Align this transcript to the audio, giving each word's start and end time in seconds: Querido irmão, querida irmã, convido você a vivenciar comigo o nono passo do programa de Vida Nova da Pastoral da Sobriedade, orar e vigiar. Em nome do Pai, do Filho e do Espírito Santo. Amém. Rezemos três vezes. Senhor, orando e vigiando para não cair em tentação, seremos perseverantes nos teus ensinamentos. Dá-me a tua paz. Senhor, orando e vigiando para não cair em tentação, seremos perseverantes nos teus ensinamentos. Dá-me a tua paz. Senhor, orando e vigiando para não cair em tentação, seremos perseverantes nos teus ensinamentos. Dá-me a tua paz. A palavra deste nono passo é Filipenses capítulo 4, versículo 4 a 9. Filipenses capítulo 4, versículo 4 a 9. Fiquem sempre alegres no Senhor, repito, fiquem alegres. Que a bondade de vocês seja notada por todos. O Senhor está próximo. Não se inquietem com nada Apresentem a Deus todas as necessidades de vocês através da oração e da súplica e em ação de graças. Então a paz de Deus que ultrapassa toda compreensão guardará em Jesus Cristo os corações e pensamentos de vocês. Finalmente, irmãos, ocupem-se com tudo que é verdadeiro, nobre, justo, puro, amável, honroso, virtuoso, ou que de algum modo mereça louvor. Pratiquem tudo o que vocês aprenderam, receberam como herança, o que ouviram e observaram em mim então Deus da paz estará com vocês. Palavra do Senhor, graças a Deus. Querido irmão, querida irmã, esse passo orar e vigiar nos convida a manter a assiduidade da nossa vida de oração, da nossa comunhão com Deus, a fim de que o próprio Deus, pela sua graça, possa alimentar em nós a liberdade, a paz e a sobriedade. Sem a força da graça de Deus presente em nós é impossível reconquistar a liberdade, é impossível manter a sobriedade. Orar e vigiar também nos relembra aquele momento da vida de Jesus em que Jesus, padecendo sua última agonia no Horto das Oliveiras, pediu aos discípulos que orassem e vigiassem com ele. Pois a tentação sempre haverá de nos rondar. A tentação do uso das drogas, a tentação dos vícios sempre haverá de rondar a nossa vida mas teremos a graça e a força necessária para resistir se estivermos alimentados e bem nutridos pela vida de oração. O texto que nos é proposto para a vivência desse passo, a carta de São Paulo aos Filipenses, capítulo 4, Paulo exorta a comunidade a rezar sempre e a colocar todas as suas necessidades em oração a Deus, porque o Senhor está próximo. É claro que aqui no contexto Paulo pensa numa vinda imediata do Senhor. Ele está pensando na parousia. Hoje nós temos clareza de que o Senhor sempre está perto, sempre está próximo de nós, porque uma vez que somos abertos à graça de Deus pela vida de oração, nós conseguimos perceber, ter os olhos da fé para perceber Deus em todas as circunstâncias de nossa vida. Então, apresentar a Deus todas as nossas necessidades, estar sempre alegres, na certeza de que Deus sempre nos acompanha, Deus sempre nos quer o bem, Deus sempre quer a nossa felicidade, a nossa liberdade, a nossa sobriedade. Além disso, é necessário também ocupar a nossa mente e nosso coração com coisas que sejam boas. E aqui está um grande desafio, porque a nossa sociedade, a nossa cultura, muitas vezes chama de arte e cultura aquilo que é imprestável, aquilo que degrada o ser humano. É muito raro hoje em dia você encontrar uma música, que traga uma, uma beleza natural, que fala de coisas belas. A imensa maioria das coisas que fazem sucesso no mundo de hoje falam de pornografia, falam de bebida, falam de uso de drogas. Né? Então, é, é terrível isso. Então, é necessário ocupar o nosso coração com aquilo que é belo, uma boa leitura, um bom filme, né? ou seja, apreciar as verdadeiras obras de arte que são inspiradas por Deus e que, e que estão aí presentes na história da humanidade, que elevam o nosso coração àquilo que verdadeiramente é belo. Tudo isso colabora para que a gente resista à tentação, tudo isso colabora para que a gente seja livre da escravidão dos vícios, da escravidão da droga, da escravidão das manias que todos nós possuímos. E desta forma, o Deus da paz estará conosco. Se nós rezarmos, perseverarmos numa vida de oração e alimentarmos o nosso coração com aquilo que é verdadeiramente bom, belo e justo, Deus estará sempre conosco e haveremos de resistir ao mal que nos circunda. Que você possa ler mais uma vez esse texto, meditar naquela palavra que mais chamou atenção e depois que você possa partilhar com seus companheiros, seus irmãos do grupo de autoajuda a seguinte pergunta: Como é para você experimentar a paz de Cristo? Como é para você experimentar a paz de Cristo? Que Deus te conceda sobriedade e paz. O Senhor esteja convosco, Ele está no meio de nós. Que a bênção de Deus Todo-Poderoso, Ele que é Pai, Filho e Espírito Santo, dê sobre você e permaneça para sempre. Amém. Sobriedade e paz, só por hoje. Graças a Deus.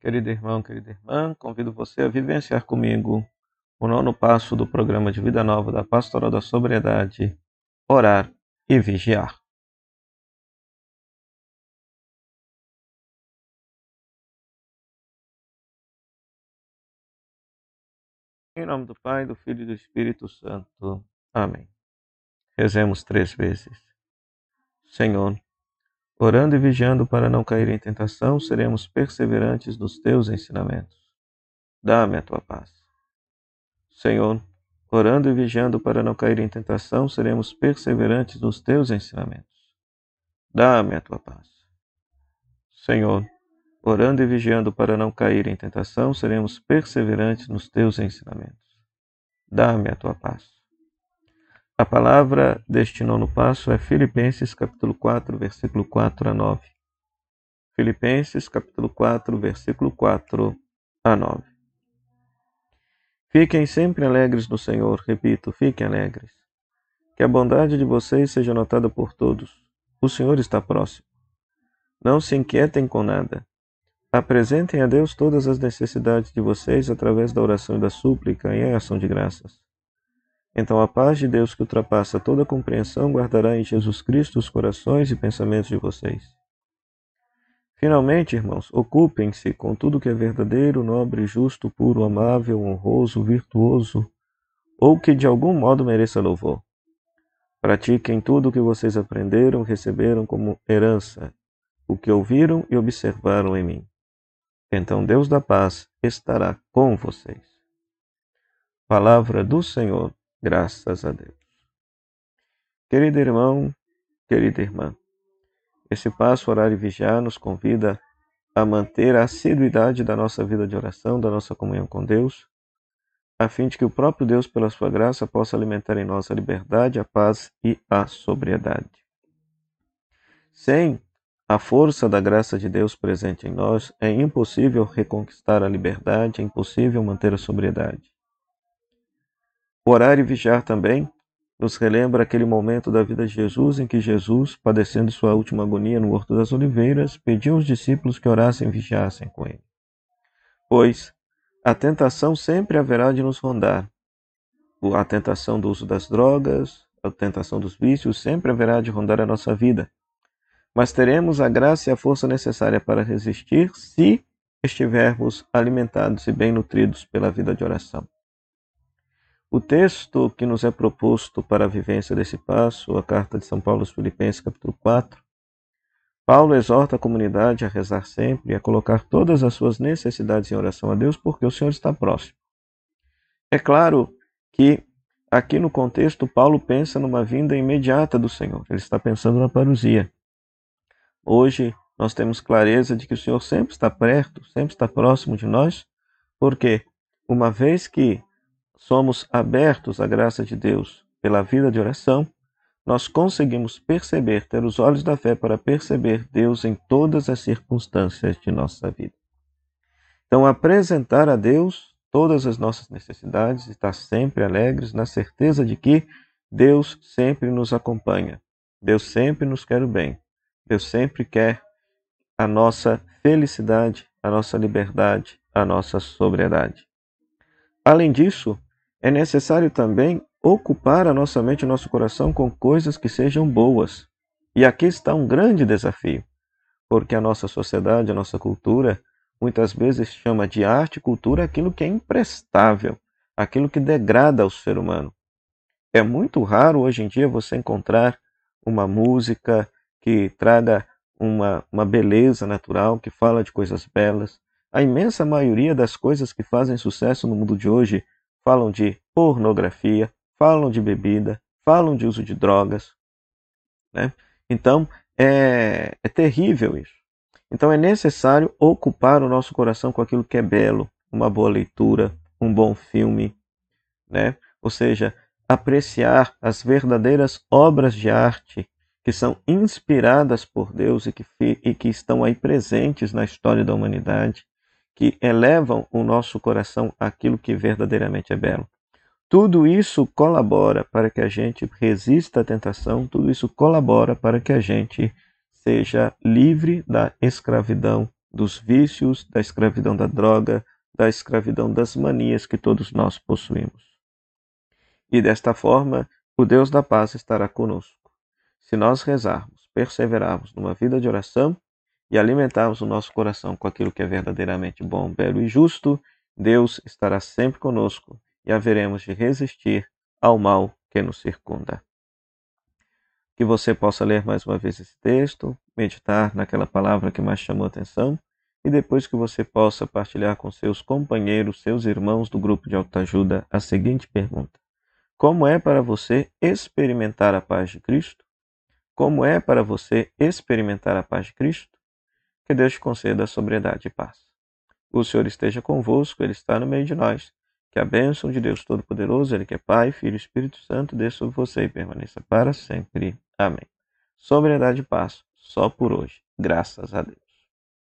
Querido 0.00 0.30
irmão, 0.30 0.62
querida 0.62 0.90
irmã, 0.90 1.34
convido 1.34 1.72
você 1.72 2.02
a 2.02 2.08
vivenciar 2.08 2.64
comigo 2.64 3.26
o 3.78 3.88
nono 3.88 4.14
passo 4.14 4.54
do 4.54 4.66
programa 4.66 5.10
de 5.10 5.20
Vida 5.20 5.42
Nova 5.42 5.72
da 5.72 5.84
Pastoral 5.84 6.30
da 6.30 6.40
Sobriedade, 6.40 7.38
orar 7.88 8.32
e 8.68 8.78
vigiar. 8.78 9.40
Em 18.54 18.64
nome 18.64 18.86
do 18.86 18.94
Pai, 18.94 19.26
do 19.26 19.34
Filho 19.34 19.62
e 19.62 19.66
do 19.66 19.72
Espírito 19.72 20.28
Santo. 20.28 21.04
Amém. 21.32 21.68
Rezemos 22.56 23.04
três 23.04 23.34
vezes. 23.34 23.84
Senhor, 24.86 25.38
orando 26.18 26.56
e 26.56 26.58
vigiando 26.58 27.06
para 27.06 27.28
não 27.28 27.44
cair 27.44 27.68
em 27.68 27.78
tentação, 27.78 28.40
seremos 28.40 28.86
perseverantes 28.86 29.76
nos 29.76 29.98
teus 29.98 30.28
ensinamentos. 30.28 30.96
Dá-me 31.82 32.16
a 32.16 32.22
tua 32.22 32.40
paz. 32.40 32.72
Senhor, 33.90 34.42
orando 34.90 35.28
e 35.28 35.34
vigiando 35.34 35.78
para 35.78 36.02
não 36.02 36.14
cair 36.14 36.38
em 36.38 36.48
tentação, 36.48 37.08
seremos 37.08 37.52
perseverantes 37.52 38.40
nos 38.40 38.60
teus 38.60 38.90
ensinamentos. 38.90 39.46
Dá-me 40.52 40.94
a 40.94 41.00
tua 41.00 41.18
paz. 41.18 41.48
Senhor, 42.72 43.26
orando 43.82 44.22
e 44.22 44.26
vigiando 44.26 44.72
para 44.72 44.96
não 44.96 45.10
cair 45.10 45.46
em 45.46 45.56
tentação, 45.56 46.14
seremos 46.14 46.58
perseverantes 46.58 47.48
nos 47.48 47.68
teus 47.68 47.98
ensinamentos. 47.98 48.78
Dá-me 49.50 49.90
a 49.90 49.96
tua 49.96 50.14
paz. 50.14 50.55
A 51.78 51.84
palavra 51.84 52.64
deste 52.68 53.04
nono 53.04 53.28
passo 53.28 53.70
é 53.70 53.78
Filipenses 53.78 54.54
capítulo 54.54 54.94
4, 54.94 55.36
versículo 55.36 55.84
4 55.84 56.30
a 56.30 56.34
9. 56.34 56.60
Filipenses 57.74 58.48
capítulo 58.48 58.88
4, 58.88 59.36
versículo 59.38 59.90
4 59.90 60.56
a 61.04 61.16
9. 61.16 61.42
Fiquem 63.28 63.66
sempre 63.66 64.06
alegres 64.06 64.48
no 64.48 64.56
Senhor, 64.56 65.02
repito, 65.06 65.52
fiquem 65.52 65.86
alegres. 65.86 66.32
Que 67.16 67.22
a 67.22 67.28
bondade 67.28 67.76
de 67.76 67.84
vocês 67.84 68.30
seja 68.30 68.54
notada 68.54 68.88
por 68.88 69.12
todos. 69.12 69.62
O 70.00 70.08
Senhor 70.08 70.38
está 70.38 70.60
próximo. 70.60 71.06
Não 72.02 72.20
se 72.20 72.36
inquietem 72.36 72.88
com 72.88 73.02
nada 73.02 73.46
Apresentem 74.16 74.80
a 74.80 74.86
Deus 74.86 75.14
todas 75.14 75.46
as 75.46 75.58
necessidades 75.58 76.32
de 76.32 76.40
vocês 76.40 76.88
através 76.88 77.34
da 77.34 77.42
oração 77.42 77.76
e 77.76 77.80
da 77.80 77.90
súplica 77.90 78.54
e 78.56 78.60
em 78.60 78.72
ação 78.72 78.98
de 78.98 79.06
graças. 79.06 79.60
Então 80.56 80.80
a 80.80 80.88
paz 80.88 81.18
de 81.18 81.28
Deus 81.28 81.54
que 81.54 81.62
ultrapassa 81.62 82.18
toda 82.18 82.46
compreensão 82.46 83.12
guardará 83.12 83.58
em 83.58 83.64
Jesus 83.64 84.00
Cristo 84.00 84.38
os 84.38 84.48
corações 84.48 85.10
e 85.10 85.16
pensamentos 85.16 85.68
de 85.68 85.76
vocês. 85.76 86.24
Finalmente, 87.74 88.36
irmãos, 88.36 88.72
ocupem-se 88.72 89.52
com 89.52 89.74
tudo 89.74 90.00
que 90.00 90.08
é 90.08 90.14
verdadeiro, 90.14 90.82
nobre, 90.82 91.26
justo, 91.26 91.68
puro, 91.68 92.04
amável, 92.04 92.62
honroso, 92.62 93.22
virtuoso, 93.22 94.10
ou 94.78 94.98
que 94.98 95.14
de 95.14 95.26
algum 95.26 95.52
modo 95.52 95.84
mereça 95.84 96.20
louvor. 96.20 96.62
Pratiquem 97.60 98.20
tudo 98.20 98.48
o 98.48 98.52
que 98.52 98.60
vocês 98.60 98.96
aprenderam, 98.96 99.62
receberam 99.62 100.24
como 100.24 100.58
herança, 100.66 101.34
o 101.86 101.98
que 101.98 102.10
ouviram 102.10 102.64
e 102.70 102.76
observaram 102.76 103.54
em 103.54 103.62
mim 103.62 103.86
então 104.70 105.04
Deus 105.04 105.28
da 105.28 105.40
paz 105.40 105.88
estará 106.02 106.58
com 106.72 106.96
vocês. 106.96 107.42
Palavra 108.88 109.42
do 109.42 109.62
Senhor, 109.62 110.14
graças 110.46 111.04
a 111.04 111.10
Deus. 111.10 111.34
Querido 112.88 113.18
irmão, 113.18 113.74
querida 114.28 114.62
irmã, 114.62 114.94
esse 115.90 116.08
passo 116.08 116.52
orar 116.52 116.70
e 116.70 116.76
vigiar 116.76 117.20
nos 117.20 117.36
convida 117.36 117.98
a 118.54 118.64
manter 118.64 119.16
a 119.16 119.24
assiduidade 119.24 120.04
da 120.04 120.14
nossa 120.14 120.44
vida 120.44 120.64
de 120.64 120.76
oração, 120.76 121.18
da 121.18 121.28
nossa 121.28 121.52
comunhão 121.52 121.84
com 121.84 122.04
Deus, 122.04 122.46
a 123.36 123.48
fim 123.48 123.66
de 123.66 123.76
que 123.76 123.84
o 123.84 123.90
próprio 123.90 124.24
Deus, 124.24 124.46
pela 124.46 124.70
sua 124.70 124.88
graça, 124.88 125.26
possa 125.26 125.56
alimentar 125.56 125.98
em 125.98 126.04
nós 126.04 126.30
a 126.30 126.34
liberdade, 126.34 127.00
a 127.00 127.04
paz 127.04 127.50
e 127.64 127.76
a 127.90 128.06
sobriedade. 128.06 129.04
Sem 130.52 131.02
a 131.48 131.58
força 131.58 132.08
da 132.08 132.20
graça 132.20 132.56
de 132.56 132.68
Deus 132.68 132.94
presente 132.94 133.48
em 133.48 133.50
nós 133.52 133.92
é 134.00 134.08
impossível 134.08 134.84
reconquistar 134.84 135.64
a 135.64 135.68
liberdade, 135.68 136.40
é 136.40 136.44
impossível 136.44 137.02
manter 137.02 137.34
a 137.34 137.38
sobriedade. 137.38 138.15
Orar 139.86 140.18
e 140.18 140.22
vigiar 140.22 140.62
também 140.62 141.08
nos 141.58 141.76
relembra 141.76 142.24
aquele 142.24 142.44
momento 142.44 142.90
da 142.90 143.02
vida 143.02 143.26
de 143.26 143.32
Jesus 143.32 143.78
em 143.78 143.86
que 143.86 144.00
Jesus, 144.00 144.56
padecendo 144.56 145.10
sua 145.10 145.34
última 145.34 145.62
agonia 145.62 146.00
no 146.00 146.12
Horto 146.12 146.36
das 146.36 146.52
Oliveiras, 146.52 147.16
pediu 147.16 147.54
aos 147.54 147.64
discípulos 147.64 148.18
que 148.18 148.28
orassem 148.28 148.68
e 148.68 148.70
vigiassem 148.70 149.28
com 149.28 149.46
ele. 149.46 149.62
Pois 150.68 151.14
a 151.64 151.74
tentação 151.74 152.34
sempre 152.34 152.76
haverá 152.76 153.12
de 153.12 153.22
nos 153.22 153.38
rondar. 153.38 153.88
A 154.94 155.04
tentação 155.04 155.58
do 155.58 155.70
uso 155.70 155.86
das 155.86 156.08
drogas, 156.08 156.84
a 157.02 157.10
tentação 157.10 157.58
dos 157.58 157.76
vícios 157.76 158.20
sempre 158.20 158.50
haverá 158.50 158.80
de 158.80 158.90
rondar 158.90 159.20
a 159.20 159.26
nossa 159.26 159.54
vida 159.54 159.90
mas 160.76 160.92
teremos 160.92 161.40
a 161.40 161.48
graça 161.48 161.88
e 161.88 161.92
a 161.94 161.96
força 161.96 162.28
necessária 162.28 162.78
para 162.78 163.02
resistir 163.02 163.74
se 163.74 164.22
estivermos 164.62 165.42
alimentados 165.50 166.26
e 166.26 166.32
bem 166.32 166.52
nutridos 166.52 167.02
pela 167.06 167.30
vida 167.30 167.54
de 167.54 167.64
oração. 167.64 168.06
O 169.56 169.60
texto 169.60 170.28
que 170.36 170.44
nos 170.44 170.64
é 170.64 170.70
proposto 170.70 171.42
para 171.42 171.64
a 171.64 171.66
vivência 171.66 172.14
desse 172.14 172.36
passo, 172.36 172.98
a 172.98 173.02
carta 173.02 173.38
de 173.38 173.46
São 173.46 173.58
Paulo 173.58 173.80
aos 173.80 173.90
Filipenses, 173.90 174.42
capítulo 174.42 174.76
4, 174.80 175.18
Paulo 176.26 176.54
exorta 176.54 176.96
a 176.96 176.98
comunidade 176.98 177.64
a 177.64 177.68
rezar 177.68 178.04
sempre 178.04 178.52
e 178.52 178.54
a 178.54 178.60
colocar 178.60 179.04
todas 179.04 179.42
as 179.42 179.54
suas 179.54 179.78
necessidades 179.78 180.52
em 180.52 180.56
oração 180.56 180.90
a 180.90 180.94
Deus, 180.94 181.16
porque 181.16 181.46
o 181.46 181.50
Senhor 181.50 181.70
está 181.70 181.90
próximo. 181.90 182.36
É 183.50 183.58
claro 183.58 184.14
que 184.52 184.84
aqui 185.30 185.58
no 185.58 185.70
contexto 185.70 186.28
Paulo 186.28 186.60
pensa 186.60 187.00
numa 187.00 187.24
vinda 187.24 187.56
imediata 187.56 188.18
do 188.18 188.28
Senhor. 188.28 188.62
Ele 188.68 188.78
está 188.78 188.98
pensando 188.98 189.40
na 189.40 189.48
parousia. 189.48 190.12
Hoje 191.24 191.74
nós 191.98 192.12
temos 192.12 192.42
clareza 192.42 192.94
de 192.94 193.06
que 193.06 193.14
o 193.14 193.16
Senhor 193.16 193.40
sempre 193.40 193.72
está 193.72 193.88
perto, 193.88 194.44
sempre 194.52 194.74
está 194.74 194.86
próximo 194.86 195.34
de 195.34 195.46
nós, 195.46 195.86
porque 196.38 196.84
uma 197.26 197.50
vez 197.50 197.88
que 197.88 198.22
somos 198.76 199.26
abertos 199.32 200.00
à 200.00 200.06
graça 200.06 200.44
de 200.44 200.54
Deus 200.54 201.04
pela 201.20 201.42
vida 201.42 201.70
de 201.70 201.80
oração, 201.80 202.26
nós 202.84 203.08
conseguimos 203.08 203.80
perceber, 203.80 204.46
ter 204.46 204.64
os 204.64 204.78
olhos 204.78 205.02
da 205.02 205.16
fé 205.16 205.34
para 205.34 205.58
perceber 205.58 206.28
Deus 206.30 206.64
em 206.64 206.74
todas 206.74 207.28
as 207.28 207.40
circunstâncias 207.40 208.38
de 208.38 208.52
nossa 208.52 208.90
vida. 208.90 209.14
Então, 210.26 210.46
apresentar 210.46 211.28
a 211.28 211.34
Deus 211.34 211.94
todas 212.12 212.46
as 212.46 212.58
nossas 212.58 212.88
necessidades, 212.88 213.66
estar 213.66 213.92
sempre 213.92 214.44
alegres, 214.44 214.92
na 214.92 215.04
certeza 215.04 215.64
de 215.64 215.74
que 215.76 216.06
Deus 216.50 216.96
sempre 217.02 217.50
nos 217.50 217.72
acompanha, 217.72 218.40
Deus 218.80 219.02
sempre 219.02 219.46
nos 219.46 219.64
quer 219.64 219.82
o 219.82 219.88
bem, 219.88 220.18
Deus 220.64 220.86
sempre 220.88 221.24
quer 221.24 221.60
a 222.38 222.46
nossa 222.46 223.00
felicidade, 223.22 224.06
a 224.22 224.30
nossa 224.30 224.56
liberdade, 224.56 225.40
a 225.52 225.64
nossa 225.64 225.98
sobriedade. 225.98 226.86
Além 227.84 228.12
disso, 228.12 228.58
é 229.00 229.10
necessário 229.10 229.70
também 229.70 230.20
ocupar 230.42 231.06
a 231.06 231.14
nossa 231.14 231.42
mente 231.42 231.62
e 231.62 231.66
nosso 231.66 231.88
coração 231.88 232.32
com 232.32 232.50
coisas 232.50 232.96
que 232.96 233.08
sejam 233.08 233.48
boas. 233.48 234.06
E 234.54 234.64
aqui 234.64 234.86
está 234.86 235.14
um 235.14 235.26
grande 235.26 235.64
desafio, 235.64 236.24
porque 236.88 237.14
a 237.14 237.20
nossa 237.20 237.48
sociedade, 237.48 238.10
a 238.10 238.14
nossa 238.14 238.38
cultura, 238.38 239.00
muitas 239.40 239.72
vezes 239.72 240.08
chama 240.08 240.46
de 240.48 240.64
arte 240.64 240.96
e 240.96 241.00
cultura 241.00 241.44
aquilo 241.44 241.72
que 241.72 241.84
é 241.84 241.86
imprestável, 241.86 242.96
aquilo 243.36 243.68
que 243.68 243.80
degrada 243.80 244.46
o 244.46 244.50
ser 244.50 244.78
humano. 244.78 245.12
É 245.92 246.02
muito 246.02 246.42
raro 246.42 246.80
hoje 246.80 247.02
em 247.02 247.08
dia 247.08 247.28
você 247.28 247.56
encontrar 247.56 248.18
uma 248.64 248.86
música, 248.86 249.68
que 250.00 250.30
traga 250.38 250.86
uma, 251.18 251.64
uma 251.70 251.84
beleza 251.84 252.46
natural, 252.46 252.98
que 252.98 253.10
fala 253.10 253.42
de 253.42 253.52
coisas 253.52 253.86
belas. 253.86 254.38
A 254.72 254.82
imensa 254.82 255.24
maioria 255.24 255.74
das 255.74 255.96
coisas 255.96 256.32
que 256.32 256.42
fazem 256.42 256.76
sucesso 256.76 257.26
no 257.26 257.34
mundo 257.34 257.56
de 257.56 257.68
hoje 257.68 258.04
falam 258.46 258.70
de 258.70 258.96
pornografia, 259.12 260.08
falam 260.38 260.70
de 260.70 260.80
bebida, 260.80 261.42
falam 261.64 261.96
de 261.96 262.06
uso 262.06 262.22
de 262.22 262.32
drogas. 262.32 262.94
Né? 263.92 264.12
Então, 264.48 264.88
é, 265.18 265.96
é 266.00 266.08
terrível 266.08 266.78
isso. 266.78 266.94
Então, 267.50 267.72
é 267.72 267.76
necessário 267.76 268.54
ocupar 268.56 269.20
o 269.20 269.28
nosso 269.28 269.52
coração 269.52 269.90
com 269.90 270.00
aquilo 270.00 270.22
que 270.22 270.36
é 270.36 270.42
belo, 270.42 270.88
uma 271.10 271.28
boa 271.28 271.50
leitura, 271.50 272.16
um 272.40 272.54
bom 272.54 272.72
filme, 272.72 273.36
né? 274.08 274.36
ou 274.62 274.70
seja, 274.70 275.12
apreciar 275.48 276.32
as 276.40 276.62
verdadeiras 276.62 277.44
obras 277.50 277.94
de 277.94 278.08
arte 278.08 278.68
que 279.02 279.12
são 279.12 279.36
inspiradas 279.46 280.44
por 280.44 280.72
Deus 280.72 281.06
e 281.06 281.12
que, 281.12 281.24
e 281.40 281.74
que 281.74 281.88
estão 281.88 282.22
aí 282.22 282.34
presentes 282.34 283.12
na 283.12 283.24
história 283.24 283.64
da 283.64 283.74
humanidade, 283.74 284.46
que 284.96 285.16
elevam 285.20 285.86
o 285.92 286.02
nosso 286.02 286.40
coração 286.40 286.92
àquilo 286.98 287.36
que 287.36 287.54
verdadeiramente 287.54 288.32
é 288.32 288.36
belo. 288.36 288.66
Tudo 289.28 289.66
isso 289.66 290.06
colabora 290.06 290.84
para 290.84 291.10
que 291.10 291.20
a 291.20 291.28
gente 291.28 291.70
resista 291.78 292.40
à 292.40 292.44
tentação, 292.44 293.06
tudo 293.06 293.30
isso 293.30 293.46
colabora 293.48 294.16
para 294.16 294.40
que 294.40 294.52
a 294.52 294.60
gente 294.60 295.14
seja 295.52 296.14
livre 296.24 296.82
da 296.88 297.12
escravidão 297.20 298.08
dos 298.32 298.56
vícios, 298.56 299.28
da 299.28 299.40
escravidão 299.40 299.94
da 299.94 300.06
droga, 300.06 300.64
da 300.96 301.08
escravidão 301.08 301.70
das 301.70 301.94
manias 301.94 302.46
que 302.46 302.56
todos 302.56 302.90
nós 302.90 303.18
possuímos. 303.18 303.98
E 305.12 305.20
desta 305.20 305.52
forma, 305.52 306.08
o 306.38 306.44
Deus 306.44 306.70
da 306.70 306.82
paz 306.82 307.14
estará 307.14 307.48
conosco. 307.48 308.10
Se 308.60 308.76
nós 308.76 309.02
rezarmos, 309.02 309.68
perseverarmos 309.74 310.54
numa 310.54 310.72
vida 310.72 310.98
de 311.00 311.08
oração 311.08 311.56
e 312.10 312.18
alimentarmos 312.18 312.80
o 312.80 312.86
nosso 312.86 313.12
coração 313.12 313.56
com 313.56 313.66
aquilo 313.66 313.92
que 313.92 314.02
é 314.02 314.06
verdadeiramente 314.06 314.82
bom, 314.82 315.10
belo 315.10 315.40
e 315.40 315.48
justo, 315.48 316.00
Deus 316.36 316.80
estará 316.84 317.18
sempre 317.18 317.58
conosco 317.58 318.20
e 318.44 318.52
haveremos 318.52 319.02
de 319.02 319.12
resistir 319.12 319.88
ao 320.20 320.38
mal 320.38 320.72
que 320.90 321.02
nos 321.02 321.18
circunda. 321.20 321.82
Que 323.36 323.44
você 323.44 323.74
possa 323.74 324.04
ler 324.04 324.24
mais 324.24 324.46
uma 324.46 324.56
vez 324.56 324.80
esse 324.80 324.96
texto, 325.00 325.56
meditar 325.76 326.34
naquela 326.34 326.66
palavra 326.66 327.10
que 327.10 327.20
mais 327.20 327.40
chamou 327.40 327.66
atenção 327.66 328.18
e 328.64 328.70
depois 328.70 329.06
que 329.06 329.14
você 329.14 329.44
possa 329.44 329.86
partilhar 329.86 330.36
com 330.36 330.50
seus 330.50 330.82
companheiros, 330.82 331.62
seus 331.62 331.84
irmãos 331.84 332.28
do 332.28 332.38
grupo 332.38 332.68
de 332.68 332.74
autoajuda 332.74 333.46
a 333.50 333.60
seguinte 333.60 334.08
pergunta: 334.08 334.58
Como 335.16 335.46
é 335.46 335.58
para 335.58 335.82
você 335.82 336.30
experimentar 336.40 337.34
a 337.34 337.40
paz 337.40 337.70
de 337.70 337.80
Cristo? 337.80 338.24
Como 338.94 339.24
é 339.24 339.38
para 339.38 339.62
você 339.62 340.10
experimentar 340.18 340.96
a 340.96 341.02
paz 341.02 341.26
de 341.26 341.34
Cristo? 341.34 341.75
Que 342.46 342.54
Deus 342.54 342.74
te 342.74 342.80
conceda 342.80 343.26
sobriedade 343.26 343.88
e 343.88 343.90
paz. 343.90 344.18
O 344.92 345.02
Senhor 345.02 345.26
esteja 345.26 345.60
convosco, 345.60 346.22
Ele 346.22 346.32
está 346.32 346.60
no 346.60 346.66
meio 346.66 346.84
de 346.84 346.94
nós. 346.94 347.32
Que 347.72 347.80
a 347.80 347.84
bênção 347.84 348.30
de 348.30 348.40
Deus 348.40 348.64
Todo-Poderoso, 348.64 349.34
Ele 349.34 349.44
que 349.44 349.54
é 349.54 349.58
Pai, 349.58 349.90
Filho 349.90 350.14
e 350.14 350.16
Espírito 350.16 350.58
Santo, 350.58 350.94
dê 350.94 351.10
sobre 351.10 351.34
você 351.34 351.64
e 351.64 351.68
permaneça 351.68 352.20
para 352.28 352.52
sempre. 352.52 353.18
Amém. 353.36 353.66
Sobriedade 354.16 354.80
e 354.80 354.84
paz, 354.84 355.24
só 355.34 355.68
por 355.68 355.92
hoje. 355.92 356.22
Graças 356.38 356.94
a 356.94 357.02
Deus. 357.02 357.25